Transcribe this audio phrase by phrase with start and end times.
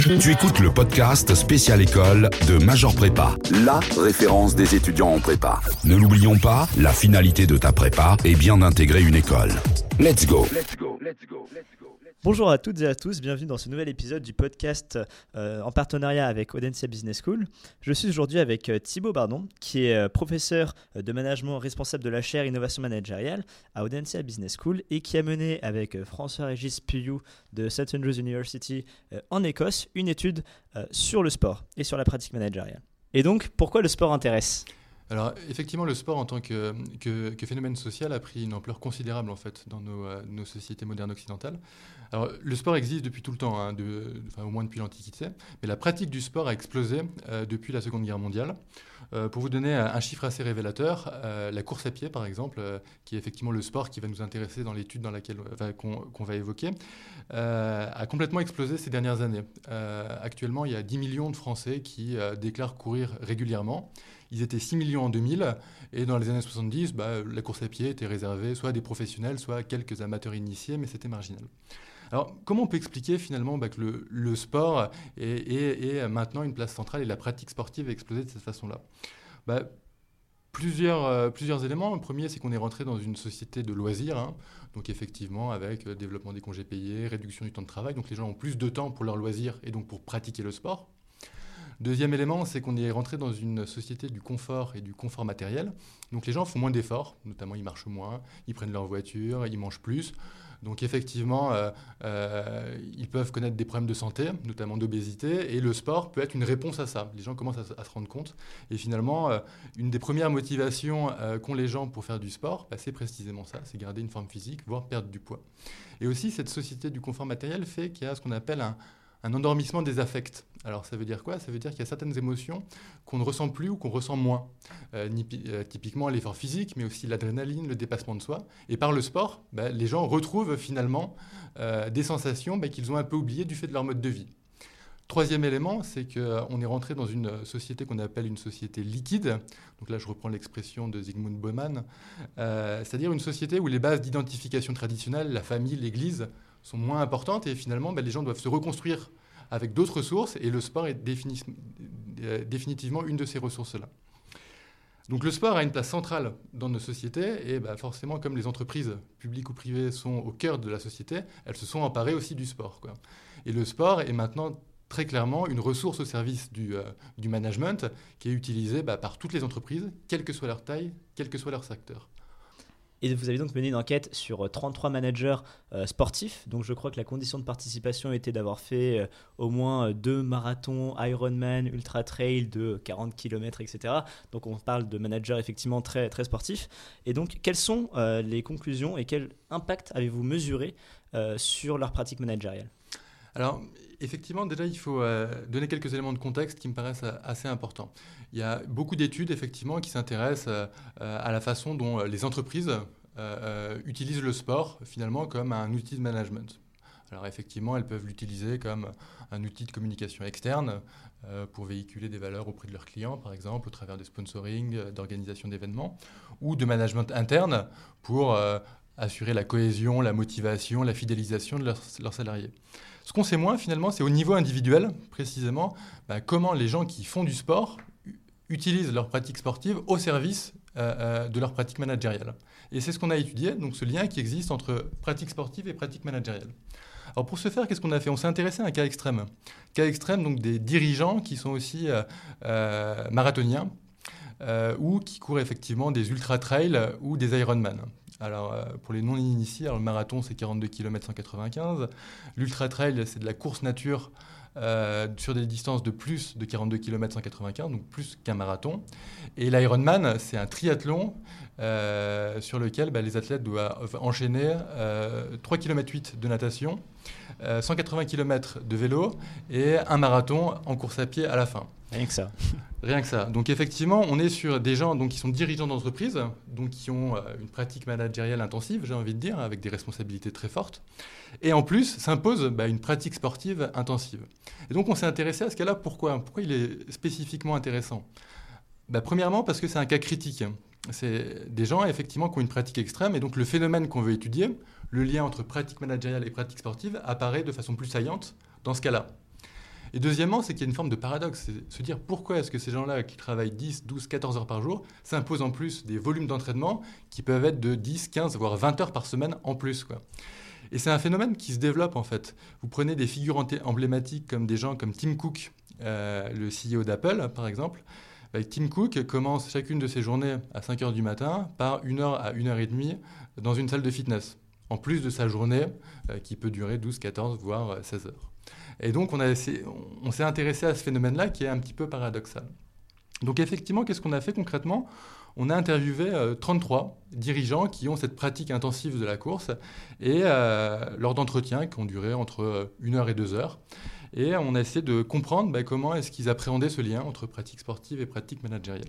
[0.00, 3.34] Tu écoutes le podcast Spécial École de Major Prépa,
[3.66, 5.60] la référence des étudiants en prépa.
[5.84, 9.50] Ne l'oublions pas, la finalité de ta prépa est bien d'intégrer une école.
[9.98, 10.46] Let's go.
[10.54, 11.99] Let's go, let's go, let's go.
[12.22, 14.98] Bonjour à toutes et à tous, bienvenue dans ce nouvel épisode du podcast
[15.36, 17.46] euh, en partenariat avec Audencia Business School.
[17.80, 22.10] Je suis aujourd'hui avec euh, Thibaut Bardon, qui est euh, professeur de management responsable de
[22.10, 23.42] la chaire innovation managériale
[23.74, 27.22] à Audencia Business School et qui a mené avec François-Régis Puyou
[27.54, 28.84] de St Andrews University
[29.30, 30.42] en Écosse une étude
[30.90, 32.82] sur le sport et sur la pratique managériale.
[33.14, 34.66] Et donc, pourquoi le sport intéresse?
[35.10, 36.74] Alors effectivement, le sport en tant que,
[37.44, 41.58] phénomène social a pris une ampleur considérable en fait dans nos, nos sociétés modernes occidentales.
[42.12, 43.74] Alors, le sport existe depuis tout le temps, hein,
[44.38, 45.28] au moins depuis l'Antiquité,
[45.62, 48.56] mais la pratique du sport a explosé euh, depuis la Seconde Guerre mondiale.
[49.12, 52.60] Euh, pour vous donner un chiffre assez révélateur, euh, la course à pied, par exemple,
[53.04, 55.38] qui est effectivement le sport qui va nous intéresser dans l'étude dans laquelle
[55.76, 56.70] qu'on va évoquer,
[57.30, 59.42] a complètement explosé ces dernières années.
[60.22, 63.92] actuellement, il y a 10 millions de Français qui déclarent courir régulièrement.
[64.30, 65.56] Ils étaient 6 millions en 2000,
[65.92, 68.80] et dans les années 70, bah, la course à pied était réservée soit à des
[68.80, 71.42] professionnels, soit à quelques amateurs initiés, mais c'était marginal.
[72.12, 77.02] Alors, comment on peut expliquer finalement bah, que le, sport est, maintenant une place centrale
[77.02, 78.80] et la pratique sportive a explosé de cette façon-là?
[79.46, 79.62] Bah,
[80.52, 81.94] plusieurs, euh, plusieurs éléments.
[81.94, 84.18] Le premier, c'est qu'on est rentré dans une société de loisirs.
[84.18, 84.36] Hein.
[84.74, 87.94] Donc effectivement, avec euh, développement des congés payés, réduction du temps de travail.
[87.94, 90.50] Donc les gens ont plus de temps pour leurs loisirs et donc pour pratiquer le
[90.50, 90.88] sport.
[91.80, 95.72] Deuxième élément, c'est qu'on est rentré dans une société du confort et du confort matériel.
[96.12, 99.58] Donc les gens font moins d'efforts, notamment ils marchent moins, ils prennent leur voiture, ils
[99.58, 100.12] mangent plus.
[100.62, 101.70] Donc effectivement, euh,
[102.04, 106.34] euh, ils peuvent connaître des problèmes de santé, notamment d'obésité, et le sport peut être
[106.34, 107.10] une réponse à ça.
[107.16, 108.36] Les gens commencent à, se rendre compte.
[108.70, 109.38] Et finalement, euh,
[109.78, 111.08] une des premières motivations
[111.42, 114.28] qu'ont les gens pour faire du sport, bah, c'est précisément ça, c'est garder une forme
[114.28, 115.40] physique, voire perdre du poids.
[116.02, 118.76] Et aussi, cette société du confort matériel fait qu'il y a ce qu'on appelle un,
[119.22, 120.44] un endormissement des affects.
[120.64, 121.38] Alors ça veut dire quoi?
[121.38, 122.64] Ça veut dire qu'il y a certaines émotions
[123.06, 124.48] qu'on ne ressent plus ou qu'on ressent moins.
[124.94, 125.08] Euh,
[125.48, 128.46] euh, typiquement l'effort physique, mais aussi l'adrénaline, le dépassement de soi.
[128.68, 131.16] Et par le sport, bah, les gens retrouvent finalement
[131.58, 134.08] euh, des sensations bah, qu'ils ont un peu oubliées du fait de leur mode de
[134.08, 134.26] vie.
[135.08, 139.40] Troisième élément, c'est qu'on est rentré dans une société qu'on appelle une société liquide.
[139.80, 141.82] Donc là, je reprends l'expression de Zygmunt Bauman,
[142.36, 146.28] c'est-à-dire une société où les bases d'identification traditionnelles, la famille, l'Église,
[146.62, 149.10] sont moins importantes et finalement, ben, les gens doivent se reconstruire
[149.50, 150.98] avec d'autres sources et le sport est
[152.22, 153.88] euh, définitivement une de ces ressources-là.
[155.08, 158.46] Donc le sport a une place centrale dans nos sociétés et ben, forcément comme les
[158.46, 162.36] entreprises publiques ou privées sont au cœur de la société, elles se sont emparées aussi
[162.36, 162.80] du sport.
[163.46, 164.60] Et le sport est maintenant
[164.90, 166.82] très clairement une ressource au service du, euh,
[167.24, 171.30] management qui est utilisée ben, par toutes les entreprises, quelle que soit leur taille, quel
[171.30, 172.09] que soit leur secteur.
[173.02, 175.36] Et vous avez donc mené une enquête sur 33 euh, managers
[175.72, 176.46] euh, sportifs.
[176.48, 179.06] Donc je crois que la condition de participation était d'avoir fait euh,
[179.38, 183.94] au moins deux marathons Ironman, Ultra Trail de 40 km, etc.
[184.32, 186.68] Donc on parle de managers effectivement très, très sportifs.
[187.06, 187.90] Et donc quelles sont
[188.24, 190.74] les conclusions et quel impact avez-vous mesuré
[191.36, 192.68] sur leur pratique managériale?
[193.34, 193.62] Alors,
[194.00, 195.02] effectivement, déjà, il faut
[195.48, 197.92] donner quelques éléments de contexte qui me paraissent assez importants.
[198.32, 200.66] Il y a beaucoup d'études, effectivement, qui s'intéressent euh,
[200.98, 202.70] à la façon dont euh, les entreprises
[203.18, 206.60] euh, utilisent le sport, finalement, comme un outil de management.
[207.10, 208.92] Alors effectivement, elles peuvent l'utiliser comme
[209.32, 210.80] un outil de communication externe
[211.52, 215.48] pour véhiculer des valeurs auprès de leurs clients, par exemple, au travers des sponsoring, d'organisation
[215.48, 215.98] d'événements,
[216.40, 217.66] ou de management interne
[218.02, 218.38] pour
[218.96, 222.52] assurer la cohésion, la motivation, la fidélisation de leurs, salariés.
[223.10, 225.74] Ce qu'on sait moins, finalement, c'est au niveau individuel, précisément,
[226.08, 227.78] bah, comment les gens qui font du sport
[228.48, 232.36] utilisent leur pratique sportive au service euh, euh, de leur pratique managériale.
[232.70, 235.74] Et c'est ce qu'on a étudié, donc ce lien qui existe entre pratique sportive et
[235.74, 236.54] pratique managériale.
[237.16, 238.10] Alors pour ce faire, qu'est-ce qu'on a fait?
[238.10, 239.26] On s'est intéressé à un cas extrême.
[239.74, 241.88] Cas extrême, donc des dirigeants qui sont aussi
[242.44, 243.72] euh, marathoniens
[244.78, 247.80] ou qui courent effectivement des ultra-trails ou des Ironman.
[248.20, 251.88] Alors, pour les non-initiés, le marathon, c'est 42 km 195.
[252.36, 254.10] L'ultra-trail, c'est de la course nature
[254.56, 258.82] euh, sur des distances de plus de 42 km 195, donc plus qu'un marathon.
[259.36, 261.14] Et l'Ironman, c'est un triathlon
[261.60, 264.54] euh, sur lequel bah, les athlètes doivent enchaîner
[265.42, 266.78] 3 km 8 de natation,
[267.60, 269.14] 180 euh, km de vélo
[269.50, 271.66] et un marathon en course à pied à la fin.
[271.92, 272.30] Rien que ça.
[272.82, 273.26] Rien que ça.
[273.26, 276.18] Donc effectivement, on est sur des gens donc, qui sont dirigeants d'entreprise,
[276.48, 280.30] donc qui ont euh, une pratique managériale intensive, j'ai envie de dire, avec des responsabilités
[280.30, 280.82] très fortes.
[281.42, 284.24] Et en plus, s'impose bah, une pratique sportive intensive.
[284.70, 285.74] Et donc on s'est intéressé à ce cas-là.
[285.74, 286.24] Pourquoi?
[286.24, 288.02] Pourquoi il est spécifiquement intéressant?
[288.88, 290.44] Bah, Premièrement, parce que c'est un cas critique.
[290.90, 294.12] C'est des gens effectivement qui ont une pratique extrême, et donc le phénomène qu'on veut
[294.12, 294.58] étudier,
[294.90, 298.34] le lien entre pratique managériale et pratique sportive, apparaît de façon plus saillante
[298.64, 299.06] dans ce cas-là.
[299.92, 301.46] Et deuxièmement, c'est qu'il y a une forme de paradoxe.
[301.46, 304.62] C'est se dire pourquoi est-ce que ces gens-là qui travaillent 10, 12, 14 heures par
[304.62, 308.80] jour s'imposent en plus des volumes d'entraînement qui peuvent être de 10, 15, voire 20
[308.80, 309.84] heures par semaine en plus.
[309.84, 310.02] Quoi.
[310.72, 312.36] Et c'est un phénomène qui se développe en fait.
[312.62, 317.28] Vous prenez des figures emblématiques comme des gens comme Tim Cook, euh, le CEO d'Apple
[317.34, 317.82] par exemple.
[318.32, 321.98] Bah, Tim Cook commence chacune de ses journées à 5 heures du matin par 1
[321.98, 322.96] heure à 1 heure et demie
[323.36, 324.38] dans une salle de fitness,
[324.68, 325.66] en plus de sa journée
[326.10, 328.30] euh, qui peut durer 12, 14, voire 16 heures.
[328.78, 332.44] Et donc, on, s'est intéressé à ce phénomène-là qui est un petit peu paradoxal.
[333.22, 334.88] Donc, effectivement, qu'est-ce qu'on a fait concrètement?
[335.36, 336.10] On a interviewé
[336.40, 339.50] 33 euh, dirigeants qui ont cette pratique intensive de la course
[340.00, 343.58] et euh, lors d'entretiens qui ont duré entre euh, une heure et deux heures.
[344.14, 347.60] Et on a essayé de comprendre bah, comment est-ce qu'ils appréhendaient ce lien entre pratique
[347.60, 348.88] sportive et pratique managériale.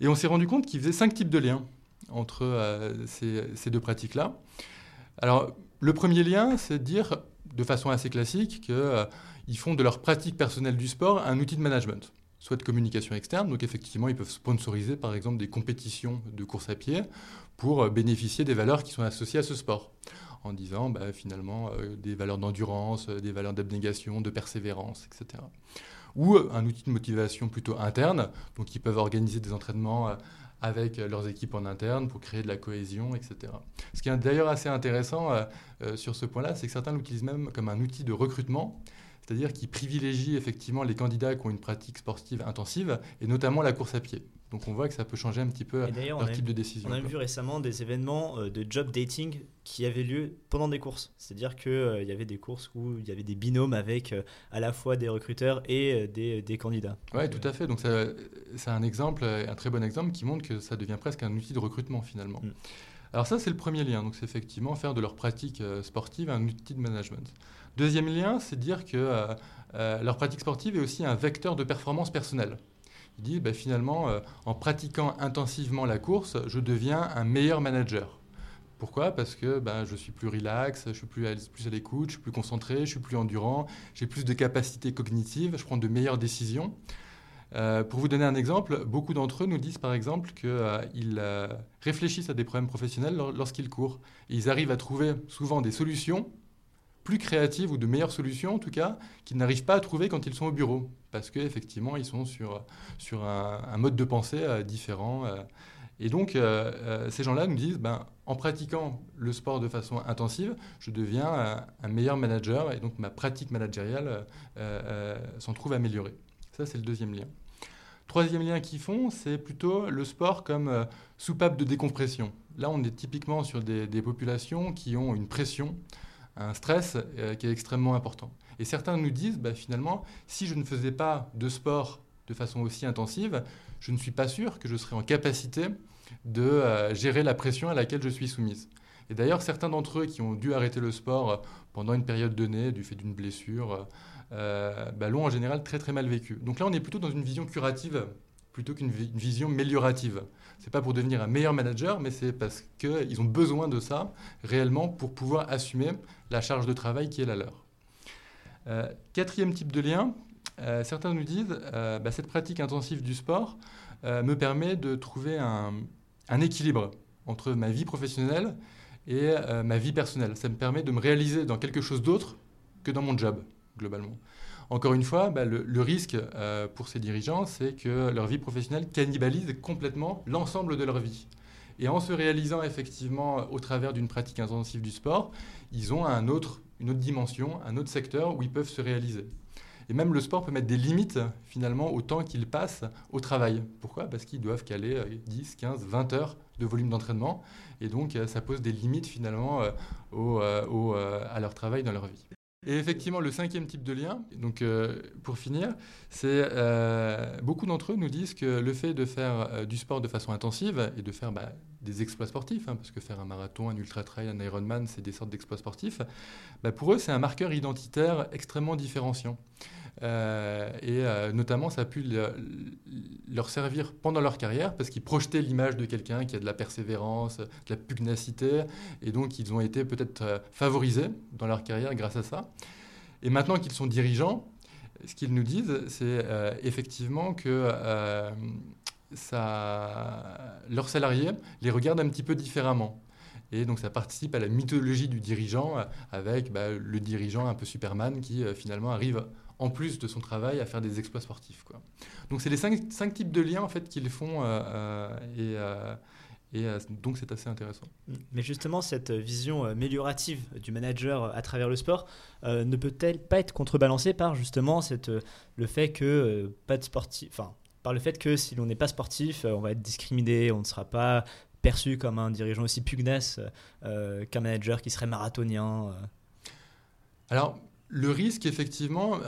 [0.00, 1.64] Et on s'est rendu compte qu'ils faisaient cinq types de liens
[2.08, 4.36] entre ces, ces, deux pratiques-là.
[5.18, 7.22] Alors, le premier lien, c'est de dire
[7.54, 9.04] de façon assez classique qu'ils euh,
[9.56, 13.48] font de leur pratique personnelle du sport un outil de management, soit de communication externe.
[13.48, 17.02] Donc effectivement, ils peuvent sponsoriser par exemple des compétitions de course à pied
[17.56, 19.92] pour euh, bénéficier des valeurs qui sont associées à ce sport
[20.44, 25.42] en disant bah, finalement euh, des valeurs d'endurance, des valeurs d'abnégation, de persévérance, etc.
[26.14, 30.16] Ou un outil de motivation plutôt interne, donc ils peuvent organiser des entraînements
[30.62, 33.52] avec euh, leurs équipes en interne pour créer de la cohésion, etc.
[33.92, 35.44] Ce qui est d'ailleurs assez intéressant euh,
[35.82, 38.80] euh, sur ce point-là, c'est que certains l'utilisent même comme un outil de recrutement,
[39.20, 43.72] c'est-à-dire qu'ils privilégient effectivement les candidats qui ont une pratique sportive intensive, et notamment la
[43.72, 44.24] course à pied.
[44.52, 46.88] Donc on voit que ça peut changer un petit peu leur type de décision.
[46.90, 51.12] On a vu récemment des événements de job dating qui avaient lieu pendant des courses.
[51.18, 54.14] C'est-à-dire qu'il y avait des courses où il y avait des binômes avec
[54.50, 56.96] à la fois des recruteurs et des, des candidats.
[57.14, 57.66] Oui, tout à fait.
[57.66, 61.34] Donc c'est un exemple, un très bon exemple qui montre que ça devient presque un
[61.34, 62.40] outil de recrutement finalement.
[62.42, 62.52] Mm.
[63.14, 64.02] Alors ça, c'est le premier lien.
[64.02, 67.32] Donc c'est effectivement faire de leur pratique sportive un outil de management.
[67.76, 69.34] Deuxième lien, c'est dire que euh,
[69.74, 72.58] euh, leur pratique sportive est aussi un vecteur de performance personnelle.
[73.18, 78.18] Il dit bah, finalement, euh, en pratiquant intensivement la course, je deviens un meilleur manager.
[78.78, 79.12] Pourquoi?
[79.12, 82.14] Parce que ben, je suis plus relax, je suis plus à, plus à l'écoute, je
[82.14, 85.86] suis plus concentré, je suis plus endurant, j'ai plus de capacités cognitives, je prends de
[85.86, 86.74] meilleures décisions.
[87.90, 91.22] pour vous donner un exemple, beaucoup d'entre eux nous disent par exemple qu'ils
[91.80, 94.00] réfléchissent à des problèmes professionnels lorsqu'ils courent.
[94.28, 96.28] ils arrivent à trouver souvent des solutions
[97.04, 100.26] plus créatives ou de meilleures solutions en tout cas qu'ils n'arrivent pas à trouver quand
[100.26, 102.64] ils sont au bureau parce qu'effectivement ils sont sur,
[102.98, 105.26] sur un, mode de pensée euh, différent.
[105.26, 105.42] Euh.
[106.00, 110.56] et donc euh, ces gens-là nous disent, ben, en pratiquant le sport de façon intensive,
[110.78, 114.26] je deviens un, meilleur manager et donc ma pratique managériale
[115.38, 116.14] s'en trouve améliorée.
[116.52, 117.26] Ça c'est le deuxième lien.
[118.06, 122.30] Troisième lien qu'ils font, c'est plutôt le sport comme soupape de décompression.
[122.58, 125.76] Là, on est typiquement sur des, des populations qui ont une pression
[126.36, 128.32] un stress euh, qui est extrêmement important.
[128.58, 132.60] Et certains nous disent, bah, finalement, si je ne faisais pas de sport de façon
[132.60, 133.42] aussi intensive,
[133.80, 135.66] je ne suis pas sûr que je serais en capacité
[136.24, 138.68] de euh, gérer la pression à laquelle je suis soumise.
[139.10, 141.42] Et d'ailleurs, certains d'entre eux qui ont dû arrêter le sport
[141.72, 143.88] pendant une période donnée, du fait d'une blessure,
[144.32, 146.38] euh, bah, l'ont en général très très mal vécu.
[146.40, 148.06] Donc là, on est plutôt dans une vision curative
[148.52, 150.22] plutôt qu'une vision améliorative.
[150.58, 154.12] C'est pas pour devenir un meilleur manager, mais c'est parce qu'ils ont besoin de ça
[154.44, 155.92] réellement pour pouvoir assumer
[156.32, 157.64] la charge de travail qui est la leur.
[158.66, 160.14] Euh, quatrième type de lien,
[160.60, 163.56] euh, certains nous disent euh, bah, cette pratique intensive du sport
[164.04, 165.74] me permet de trouver un,
[166.40, 166.90] équilibre
[167.26, 168.56] entre ma vie professionnelle
[169.06, 170.36] et ma vie personnelle.
[170.36, 172.36] Ça me permet de me réaliser dans quelque chose d'autre
[172.82, 173.44] que dans mon job,
[173.78, 174.18] globalement.
[174.72, 178.88] Encore une fois, bah, le, risque euh, pour ces dirigeants, c'est que leur vie professionnelle
[178.88, 181.26] cannibalise complètement l'ensemble de leur vie.
[181.78, 185.30] Et en se réalisant effectivement au travers d'une pratique intensive du sport,
[185.72, 189.26] ils ont une autre dimension, un autre secteur où ils peuvent se réaliser.
[189.88, 193.62] Et même le sport peut mettre des limites finalement au temps qu'ils passent au travail.
[193.80, 194.04] Pourquoi?
[194.04, 197.42] Parce qu'ils doivent caler 10, 15, 20 heures de volume d'entraînement.
[197.80, 199.62] Et donc euh, ça pose des limites finalement
[200.12, 202.24] euh, à leur travail dans leur vie.
[202.64, 205.74] Et effectivement, le cinquième type de lien, donc euh, pour finir,
[206.10, 210.00] c'est euh, beaucoup d'entre eux nous disent que le fait de faire euh, du sport
[210.00, 211.50] de façon intensive et de faire bah,
[211.80, 215.02] des exploits sportifs, hein, parce que faire un marathon, un ultra trail, un Ironman, c'est
[215.02, 216.02] des sortes d'exploits sportifs,
[216.62, 219.38] bah, pour eux, c'est un marqueur identitaire extrêmement différenciant.
[220.02, 222.04] Euh, et euh, notamment, ça a pu
[223.28, 226.54] leur servir pendant leur carrière parce qu'ils projetaient l'image de quelqu'un qui a de la
[226.54, 228.62] persévérance, de la pugnacité,
[229.02, 232.50] et donc ils ont été peut-être euh, favorisés dans leur carrière grâce à ça.
[233.22, 234.48] Et maintenant qu'ils sont dirigeants,
[235.06, 236.24] ce qu'ils nous disent, c'est
[236.62, 237.68] effectivement que
[240.68, 241.30] leurs salariés
[241.60, 243.00] les regardent un petit peu différemment.
[243.52, 245.74] Et donc ça participe à la mythologie du dirigeant
[246.10, 249.24] avec bah, le dirigeant un peu Superman qui finalement arrive
[249.62, 251.62] en plus de son travail, à faire des exploits sportifs.
[251.62, 251.80] Quoi.
[252.30, 254.42] Donc c'est les cinq, cinq, types de liens en fait qu'ils font
[255.36, 255.56] et
[256.54, 256.66] et
[257.02, 257.86] donc c'est assez intéressant.
[258.32, 262.06] Mais justement, cette vision améliorative du manager à travers le sport
[262.42, 265.10] ne peut-elle pas être contrebalancée par justement cette,
[265.56, 268.88] le fait que pas de sportif, enfin par le fait que si l'on n'est pas
[268.88, 271.24] sportif, on va être discriminé, on ne sera pas
[271.62, 273.40] perçu comme un dirigeant aussi pugnace
[273.82, 275.96] qu'un manager qui serait marathonien.
[277.30, 277.58] Alors
[277.92, 279.18] le risque effectivement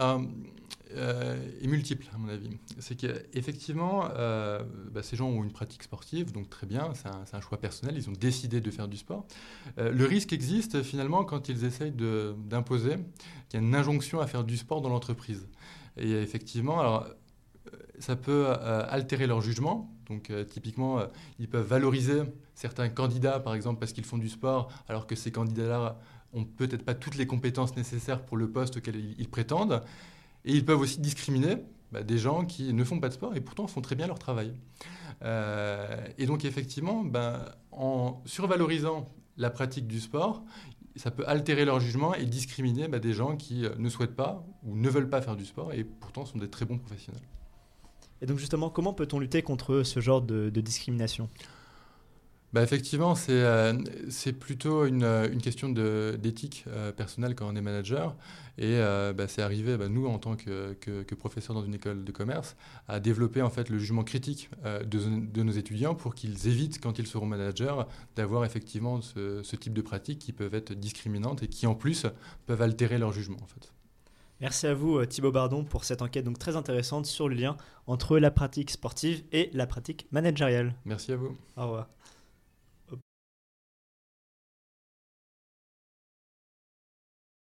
[0.97, 2.49] euh, est multiple, à mon avis.
[2.79, 7.41] C'est qu'effectivement, euh, bah, ces gens ont une pratique sportive, donc très bien, c'est un,
[7.41, 9.27] choix personnel, ils ont décidé de faire du sport.
[9.79, 12.97] Euh, le risque existe finalement quand ils essayent d'imposer
[13.49, 15.47] qu'il y a une injonction à faire du sport dans l'entreprise.
[15.97, 17.05] Et effectivement,
[17.99, 19.93] ça peut altérer leur jugement.
[20.09, 21.01] Donc typiquement,
[21.39, 22.23] ils peuvent valoriser
[22.55, 26.01] certains candidats, par exemple, parce qu'ils font du sport, alors que ces candidats-là
[26.35, 29.83] ont peut-être pas toutes les compétences nécessaires pour le poste auquel ils prétendent.
[30.45, 31.57] Et ils peuvent aussi discriminer
[31.93, 34.19] bah, des gens qui ne font pas de sport et pourtant font très bien leur
[34.19, 34.53] travail.
[35.23, 40.45] Euh, et donc effectivement, ben, en survalorisant la pratique du sport,
[40.97, 44.45] ça peut altérer leur jugement et discriminer bah, des gens qui euh, ne souhaitent pas
[44.65, 47.23] ou ne veulent pas faire du sport et pourtant sont des très bons professionnels.
[48.21, 51.29] Et donc justement, comment peut-on lutter contre ce genre de discrimination?
[52.55, 53.73] Bah effectivement, c'est euh,
[54.39, 58.15] plutôt une, une question d'éthique euh, personnelle quand on est manager.
[58.59, 61.75] Et euh, bah, c'est arrivé, bah, nous, en tant que, que, que professeurs dans une
[61.75, 62.55] école de commerce,
[62.87, 67.01] à développer en fait, le jugement critique de, de, nos étudiants pour qu'ils évitent, quand
[67.01, 67.75] ils seront managers,
[68.15, 72.07] d'avoir effectivement ce, ce, type de pratiques qui peuvent être discriminantes et qui, en plus,
[72.47, 73.39] peuvent altérer leur jugement.
[73.43, 73.73] En fait.
[74.41, 77.57] Merci à vous Thibaut Bardon pour cette enquête donc très intéressante sur le lien
[77.89, 80.77] entre la pratique sportive et la pratique managériale.
[80.85, 81.37] Merci à vous.
[81.57, 81.89] Au revoir.